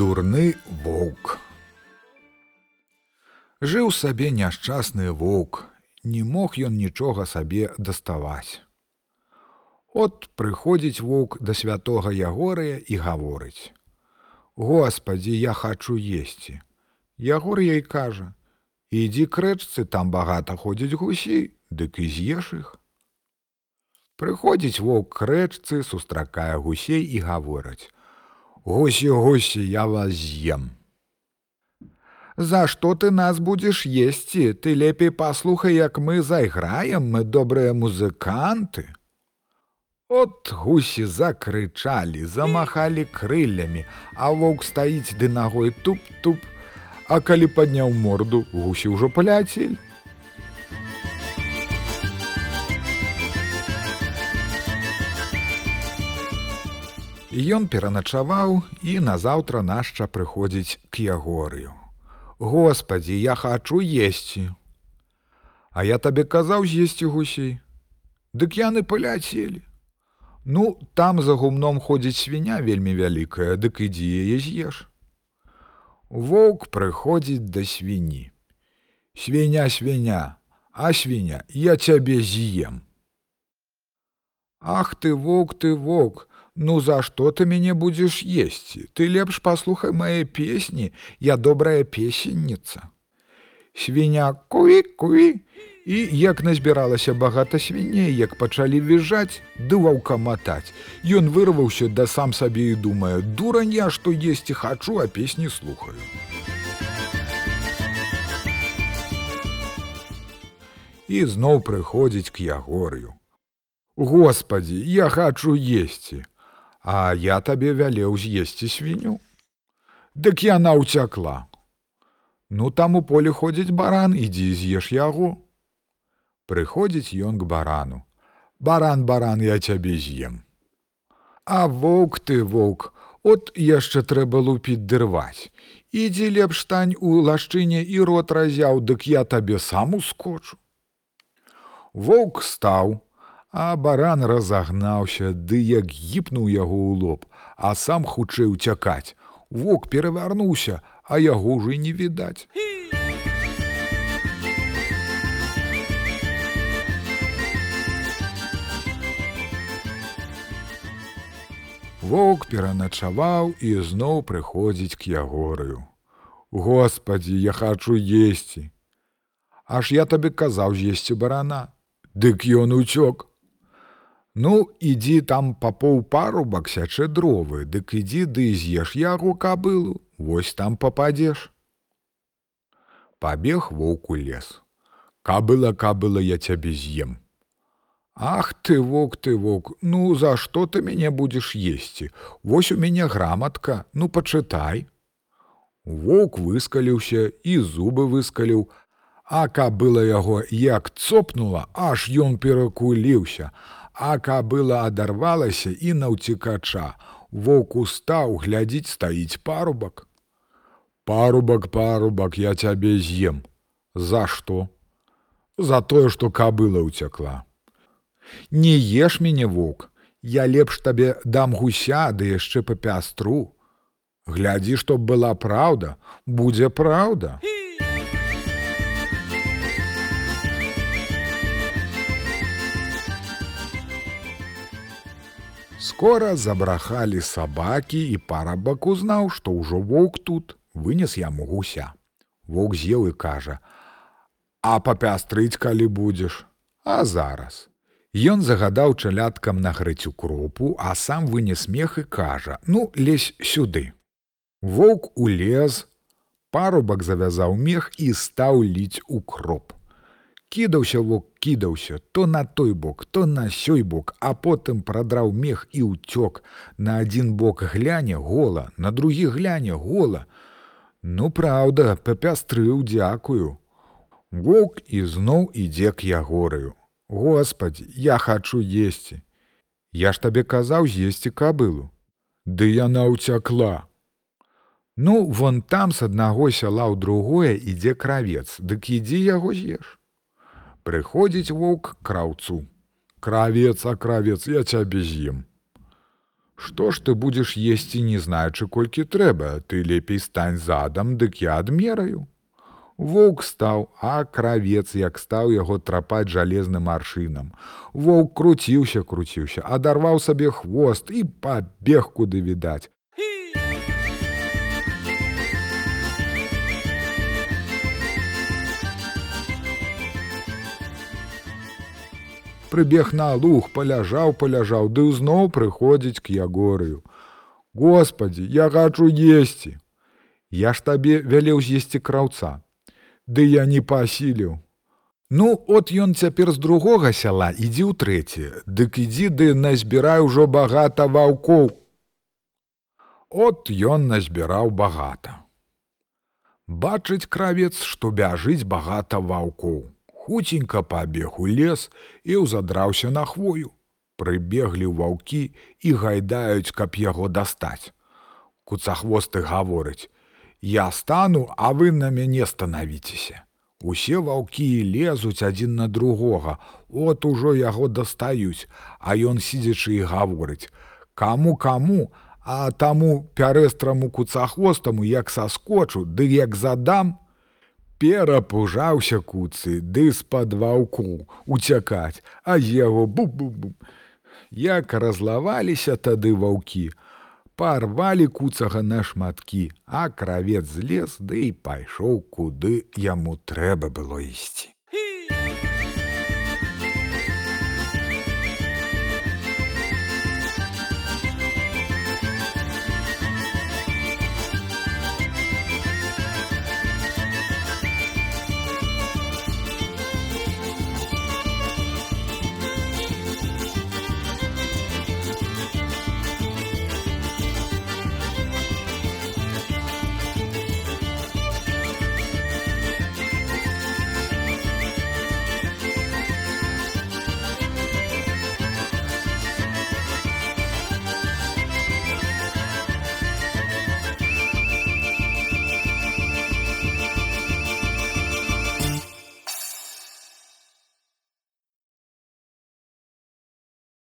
Дурны 0.00 0.54
воўк. 0.82 1.34
Жыў 3.60 3.90
сабе 3.92 4.30
няшчасны 4.36 5.10
воўк, 5.22 5.58
не 6.04 6.22
мог 6.24 6.56
ён 6.68 6.78
нічога 6.80 7.26
сабе 7.28 7.68
даставаць. 7.76 8.64
От 9.92 10.30
прыходзіць 10.40 11.04
воўк 11.04 11.36
да 11.44 11.52
святога 11.52 12.14
ягорыя 12.16 12.80
і 12.80 12.96
гаворыць: 12.96 13.76
«Господі, 14.70 15.36
я 15.36 15.52
хачу 15.52 15.98
есці. 16.00 16.56
Ягор 17.18 17.60
ей 17.60 17.82
кажа: 17.82 18.32
«Ідзі 19.04 19.26
к 19.26 19.44
рэчцы, 19.44 19.84
там 19.84 20.08
багата 20.10 20.56
ходзіць 20.56 20.96
гусей, 20.96 21.52
дык 21.68 22.00
і 22.00 22.08
з'еш 22.08 22.52
іх. 22.56 22.72
Прыходзіць 24.16 24.80
воўк 24.80 25.12
к 25.20 25.28
рэчцы, 25.28 25.84
сустракае 25.84 26.56
гусей 26.56 27.04
і 27.04 27.20
гавораць: 27.20 27.92
«Гусі 28.64 29.08
гусі, 29.08 29.68
я 29.70 29.86
вас 29.86 30.12
з'ем. 30.12 30.70
За 32.36 32.66
што 32.66 32.94
ты 32.94 33.10
нас 33.10 33.38
будзеш 33.38 33.84
есці, 33.86 34.52
ты 34.52 34.74
лепей 34.74 35.10
паслухай, 35.10 35.74
як 35.74 35.98
мы 35.98 36.22
зайграем, 36.22 37.10
мы 37.10 37.24
добрыя 37.24 37.72
музыканты. 37.72 38.88
От 40.08 40.52
гусі 40.52 41.04
закрычалі, 41.06 42.24
замахалі 42.24 43.04
крыллямі, 43.04 43.84
а 44.16 44.30
воўк 44.30 44.64
стаіць 44.64 45.14
ды 45.16 45.28
нагой 45.28 45.70
туп-туп, 45.70 46.40
А 47.10 47.18
калі 47.20 47.46
падняў 47.50 47.90
морду, 47.90 48.46
гусі 48.54 48.94
ўжо 48.94 49.10
паляцель. 49.10 49.74
Ён 57.30 57.68
пераначаваў 57.70 58.62
і 58.82 58.98
назаўтра 59.06 59.62
нашча 59.62 60.10
прыходзіць 60.10 60.82
к 60.90 60.98
ягорыю. 60.98 61.70
Господі, 62.42 63.14
я 63.14 63.34
хачу 63.38 63.78
есці. 63.78 64.50
А 65.70 65.84
я 65.86 65.98
табе 65.98 66.24
казаў 66.26 66.66
з'есці 66.66 67.06
гусей. 67.06 67.60
Дык 68.34 68.58
яны 68.58 68.82
паляцелі. 68.82 69.62
Ну, 70.44 70.78
там 70.94 71.22
за 71.22 71.38
гумном 71.38 71.78
ходзіць 71.78 72.16
свіня 72.18 72.58
вельмі 72.66 72.94
вялікая, 72.98 73.54
дык 73.54 73.78
ідзі 73.78 74.10
яе 74.10 74.38
з'еш. 74.42 74.90
Воўк 76.10 76.66
прыходзіць 76.74 77.46
да 77.46 77.62
свіні. 77.62 78.32
Свіня 79.14 79.70
свіня, 79.70 80.34
а 80.72 80.92
свіня, 80.92 81.44
я 81.48 81.76
цябе 81.76 82.22
з'ем. 82.22 82.82
Ах 84.58 84.94
ты 84.98 85.14
воўк 85.14 85.54
ты 85.54 85.74
воўк, 85.74 86.26
Ну 86.60 86.76
за 86.84 87.00
што 87.00 87.30
ты 87.32 87.46
мяне 87.48 87.72
будзеш 87.72 88.20
есці? 88.20 88.84
Ты 88.92 89.08
лепш 89.08 89.38
паслухай 89.40 89.96
мае 89.96 90.28
песні, 90.28 90.92
я 91.16 91.36
добрая 91.40 91.84
песенніца. 91.88 92.82
Свіня 93.72 94.36
куі 94.52 94.82
куі 94.82 95.40
і 95.86 95.98
як 96.12 96.42
назбіралася 96.44 97.14
багата 97.14 97.58
свіней, 97.58 98.12
як 98.16 98.36
пачалі 98.36 98.80
віжаць, 98.80 99.40
ды 99.56 99.80
ваўка 99.80 100.20
матаць. 100.20 100.76
Ён 101.00 101.32
вырваўся 101.32 101.88
да 101.88 102.04
сам 102.04 102.36
сабе 102.36 102.66
і 102.72 102.74
думае: 102.76 103.22
дурань 103.22 103.72
я, 103.72 103.88
што 103.88 104.12
есці 104.12 104.52
хачу, 104.52 105.00
а 105.00 105.08
песні 105.08 105.48
слухаю. 105.48 105.96
І 111.08 111.24
зноў 111.24 111.64
прыходзіць 111.64 112.28
к 112.28 112.44
ягорю. 112.44 113.16
Господі, 113.96 114.76
я 114.76 115.08
хачу 115.08 115.56
есці, 115.56 116.24
А 116.82 117.12
я 117.14 117.40
табе 117.40 117.72
вялеў 117.76 118.16
з'есці 118.16 118.68
свіню. 118.68 119.20
Дык 120.14 120.42
яна 120.44 120.72
ўцякла. 120.80 121.46
Ну 122.50 122.70
там 122.70 122.96
у 122.96 123.02
поле 123.02 123.30
ходзіць 123.30 123.70
баран, 123.70 124.16
ідзі 124.16 124.54
з'еш 124.54 124.92
яго. 124.92 125.36
Прыходзіць 126.50 127.14
ён 127.14 127.38
к 127.38 127.44
барану. 127.44 128.02
Баран 128.58 129.04
баран 129.06 129.40
я 129.40 129.60
цябе 129.60 129.96
з'ем. 129.96 130.42
А 131.44 131.68
воўк 131.68 132.18
ты 132.20 132.42
воўк, 132.44 132.92
от 133.22 133.52
яшчэ 133.54 134.02
трэба 134.02 134.40
лупіць 134.40 134.80
дырваць. 134.80 135.52
Ідзі 135.92 136.30
лепш 136.30 136.64
стань 136.64 136.96
у 137.00 137.20
лашчыне 137.20 137.84
і 137.84 138.00
рот 138.08 138.32
разяў, 138.32 138.80
дык 138.80 139.06
я 139.06 139.24
табе 139.24 139.58
сам 139.58 139.94
ускочу. 139.94 140.56
Воўк 141.92 142.42
стаў, 142.42 143.00
А 143.52 143.74
баран 143.74 144.22
разагнаўся, 144.24 145.32
ды 145.34 145.58
як 145.58 145.90
гіпнуў 145.90 146.46
яго 146.46 146.78
ў 146.78 146.94
лоб, 147.02 147.26
а 147.58 147.74
сам 147.74 148.06
хутчэй 148.06 148.46
уцякаць. 148.46 149.18
Вок 149.50 149.90
перавярнуўся, 149.90 150.82
а 151.02 151.18
яго 151.18 151.58
ўжо 151.58 151.74
не 151.74 151.90
відаць. 151.90 152.46
Вок 162.10 162.46
пераначаваў 162.50 163.54
і 163.58 163.82
зноў 163.82 164.22
прыходзіць 164.26 164.94
к 164.94 165.10
ягорыю. 165.10 165.82
Господі, 166.50 167.34
я 167.34 167.52
хачу 167.52 167.98
есці. 167.98 168.70
Аж 169.66 169.90
я 169.94 170.06
табе 170.06 170.30
казаў 170.30 170.74
з'есці 170.74 171.14
барана. 171.14 171.74
Дык 172.14 172.46
ён 172.46 172.74
уцёк. 172.78 173.29
Ну, 174.34 174.70
ідзі 174.78 175.20
там 175.26 175.54
па 175.54 175.72
паўпарубак 175.72 176.68
сячэ 176.70 177.08
дровы, 177.10 177.64
дык 177.66 177.94
ідзі 177.98 178.26
ды 178.30 178.54
з'еш 178.54 178.94
яго 178.94 179.34
кабылу, 179.34 180.00
Вось 180.18 180.54
там 180.54 180.76
пападзеш. 180.76 181.50
Пабег 183.18 183.72
воўку 183.72 184.14
лес. 184.14 184.60
Кабыла 185.22 185.72
кабыла 185.72 186.20
я 186.20 186.38
цябе 186.38 186.72
з'ем. 186.72 187.18
Ах 188.14 188.52
ты 188.54 188.80
вок 188.80 189.16
ты 189.16 189.34
вок, 189.34 189.72
ну 189.80 190.14
за 190.14 190.36
што 190.36 190.66
ты 190.66 190.82
мяне 190.82 191.10
будзеш 191.10 191.54
есці? 191.56 192.10
Вось 192.42 192.70
у 192.70 192.76
мяне 192.76 193.06
граматка, 193.06 193.86
ну 193.94 194.08
пачытай. 194.08 194.86
Воўк 195.84 196.38
выскаліўся 196.38 197.32
і 197.42 197.58
зубы 197.58 198.06
выскаліў, 198.06 198.68
А 199.30 199.46
кабыла 199.46 200.02
яго 200.02 200.42
як 200.50 200.90
цопнула, 200.98 201.66
аж 201.72 202.08
ён 202.10 202.36
перакуліўся, 202.42 203.52
А 204.00 204.16
кабыла 204.16 204.88
адарвалася 204.88 205.70
і 205.76 205.92
на 206.00 206.08
ўцікача. 206.14 206.96
Воўк 207.30 207.76
устаў 207.76 208.40
глядзіць 208.40 208.88
стаіць 208.88 209.36
парубак. 209.44 210.08
Парубак, 211.04 211.68
парубак, 211.68 212.38
я 212.40 212.54
цябе 212.56 212.96
з'ем. 212.96 213.44
За 213.94 214.24
што? 214.26 214.68
За 215.58 215.84
тое, 215.84 216.08
што 216.08 216.32
кабыла 216.32 216.80
ўцякла. 216.88 217.44
Не 218.50 218.74
еш 218.78 219.20
мяне 219.20 219.46
воўк, 219.46 219.90
Я 220.22 220.46
лепш 220.46 220.80
табе 220.80 221.16
дам 221.24 221.54
гуся, 221.56 222.12
ды 222.12 222.36
яшчэ 222.36 222.60
па 222.62 222.76
пястру. 222.76 223.56
Глядзі, 224.28 224.76
чтоб 224.76 225.00
была 225.00 225.32
праўда, 225.34 225.96
будзе 226.26 226.68
праўда. 226.68 227.40
Скора 236.00 236.36
забрахалі 236.36 237.20
сабакі 237.20 237.98
і 238.00 238.16
парабак 238.28 238.86
узнаў, 238.88 239.26
што 239.36 239.52
ўжо 239.52 239.80
воўк 239.88 240.14
тут 240.24 240.54
вынес 240.72 241.16
яму 241.20 241.44
гуся. 241.44 241.88
Воўк 242.48 242.72
з'еў 242.72 243.10
і 243.10 243.12
кажа: 243.12 243.58
«А 244.70 244.80
папястрыць, 244.80 245.60
калі 245.60 245.88
будзеш, 245.98 246.46
А 246.84 247.04
зараз. 247.04 247.68
Ён 248.16 248.40
загадаў 248.40 248.96
чаляткам 248.96 249.60
нагрыць 249.60 250.08
укропу, 250.08 250.72
а 250.78 250.94
сам 250.94 251.26
вынес 251.28 251.68
смех 251.68 251.98
і 252.00 252.04
кажа: 252.08 252.56
«Ну, 252.66 252.88
лезь 252.96 253.36
сюды. 253.36 253.92
Воўк 254.62 255.12
улез, 255.20 255.84
парубак 256.50 257.04
завязаў 257.04 257.60
мех 257.60 257.92
і 257.98 258.16
стаў 258.16 258.64
ліць 258.64 259.04
укроп 259.04 259.76
кідаўся 260.50 261.00
вок 261.00 261.26
кідаўся. 261.38 261.98
То 262.12 262.26
на 262.26 262.44
той 262.44 262.72
бок 262.72 263.04
то 263.04 263.26
на 263.26 263.48
сёй 263.48 263.82
бок 263.82 264.14
а 264.20 264.34
потым 264.34 264.82
прадраў 264.82 265.32
мех 265.32 265.68
і 265.72 265.82
ўцёк. 265.94 266.42
На 266.76 266.98
адзін 266.98 267.34
бок 267.38 267.62
гляне 267.62 268.18
гола 268.18 268.70
на 268.76 268.90
другі 268.90 269.30
гляне 269.30 269.72
гола. 269.72 270.26
Ну 271.02 271.30
праўда 271.30 271.96
папястрыў 271.96 272.82
дзякую. 272.82 273.56
Воўк 274.30 274.82
ізноў 274.86 275.50
ідзе 275.54 275.92
к 275.92 276.04
ягораю 276.04 276.74
Господі 277.08 277.86
я 277.96 278.18
хачу 278.18 278.60
есці. 278.60 279.22
Я 279.92 280.12
ж 280.12 280.20
табе 280.20 280.42
казаў 280.42 280.86
з'есці 280.86 281.30
кабылу. 281.30 281.90
Ды 282.46 282.66
яна 282.74 283.06
ўцякла. 283.06 283.86
Ну 284.96 285.30
вон 285.30 285.62
там 285.62 285.94
с 285.94 286.02
аднаго 286.02 286.50
сяла 286.50 286.90
ў 286.90 286.98
другое 286.98 287.54
ідзе 287.54 287.94
кравец. 287.94 288.58
Дык 288.58 288.90
ідзі 288.90 289.18
яго 289.22 289.54
з'еш 289.54 289.99
Прыходзіць 290.82 291.50
воўк 291.50 291.96
краўцу. 292.02 292.66
Кравец, 293.20 293.84
а 293.84 293.96
кравец, 293.96 294.46
я 294.48 294.64
цябе 294.64 295.02
з'ем. 295.02 295.44
Што 296.56 296.90
ж 296.90 297.00
ты 297.04 297.14
будзеш 297.14 297.56
есці, 297.56 298.00
не 298.04 298.18
знаючы, 298.18 298.68
колькі 298.68 299.04
трэба, 299.04 299.60
ты 299.66 299.82
лепей 299.82 300.18
стань 300.18 300.56
задам, 300.56 301.16
дык 301.16 301.40
я 301.40 301.56
адмераю. 301.56 302.28
Воўк 303.00 303.42
стаў, 303.42 303.88
а 304.00 304.24
кравец, 304.24 304.94
як 304.94 305.18
стаў 305.18 305.52
яго 305.52 305.78
трапаць 305.78 306.28
жалезным 306.28 306.88
аршынам. 306.92 307.52
Воўк 307.92 308.34
круціўся, 308.36 309.02
круціўся, 309.02 309.64
адарваў 309.64 310.20
сабе 310.20 310.50
хвост 310.50 311.08
і 311.10 311.24
пабег 311.24 312.12
куды 312.12 312.44
відаць. 312.44 312.92
Прыбег 322.70 323.12
на 323.12 323.34
луг, 323.34 323.72
паляжаў, 323.74 324.30
паляжаў, 324.40 324.88
ды 324.94 325.10
зноў 325.10 325.48
прыходзіць 325.50 326.22
к 326.22 326.30
ягорыю. 326.30 327.02
Господі, 327.74 328.46
я 328.46 328.70
хачу 328.70 329.10
есці. 329.10 329.74
Я 330.50 330.72
ж 330.72 330.82
табе 330.86 331.18
вялеў 331.18 331.58
з'есці 331.58 331.98
краўца. 331.98 332.62
Ды 333.26 333.42
я 333.42 333.66
не 333.66 333.82
пасіліў. 333.82 334.62
Ну, 335.30 335.50
от 335.66 335.90
ён 335.90 336.14
цяпер 336.14 336.54
з 336.54 336.62
другога 336.62 337.10
сяла 337.10 337.50
ідзі 337.50 337.90
ў 337.90 337.92
трэці, 337.98 338.46
Дык 338.66 339.02
ідзі 339.02 339.28
ды 339.34 339.54
назбірай 339.54 340.22
ужо 340.22 340.46
багата 340.46 341.10
ваўкоў. 341.10 341.70
От 343.30 343.70
ён 343.70 344.06
назбіраў 344.14 344.70
багата. 344.70 345.42
Бачыць 346.66 347.26
кравец, 347.26 347.82
што 347.82 348.14
бяжыць 348.14 348.62
багата 348.62 349.18
ваўкоў 349.18 349.90
хуценька 350.30 350.82
пабег 350.82 351.40
у 351.42 351.46
лес 351.50 351.90
і 352.22 352.46
ўзадраўся 352.46 353.10
на 353.10 353.26
хвою. 353.26 353.74
Прыбеглі 354.14 354.86
ваўкі 354.86 355.50
і 355.82 355.90
гайдаюць, 355.98 356.70
каб 356.70 356.94
яго 356.94 357.26
дастаць. 357.26 357.90
Куцахвосты 358.62 359.42
гаворыць: 359.42 360.06
«Я 360.62 360.86
стану, 360.94 361.50
а 361.56 361.72
вы 361.74 361.90
на 361.90 362.14
мяне 362.14 362.46
станавіцеся. 362.46 363.42
Усе 363.82 364.22
ваўкі 364.22 364.86
лезуць 364.94 365.42
адзін 365.42 365.74
на 365.74 365.88
другога, 365.88 366.62
от 366.86 367.26
ужо 367.26 367.56
яго 367.58 367.88
дастаюць, 367.88 368.70
а 369.00 369.18
ён 369.18 369.42
сидзячы 369.42 369.98
і 369.98 370.06
гаворыць: 370.06 370.70
«Каму 371.18 371.56
каму, 371.56 372.12
а 372.46 372.70
таму 372.70 373.26
пярэстраму 373.34 374.14
куцахвостаму 374.14 375.02
як 375.02 375.26
саскочу, 375.26 376.06
ды 376.06 376.30
як 376.30 376.54
задам, 376.54 377.18
перапужаўся 378.00 379.20
куцы 379.20 379.78
ды 379.80 380.08
з-пад 380.16 380.56
ваўку 380.62 381.28
уцякаць, 381.44 382.24
а 382.42 382.56
яго 382.56 383.04
бу-бу-бу. 383.06 383.74
Як 384.50 384.94
разлаваліся 385.04 385.96
тады 386.08 386.32
ваўкі, 386.32 386.88
парвалі 387.60 388.26
куцага 388.26 388.82
на 388.82 389.04
шматкі, 389.04 389.70
а 389.86 390.08
кравец 390.08 390.64
злез 390.64 391.20
ды 391.20 391.26
да 391.28 391.44
і 391.46 391.52
пайшоў, 391.68 392.20
куды 392.32 392.74
яму 392.96 393.36
трэба 393.36 393.92
было 393.92 394.24
ісці. 394.24 394.72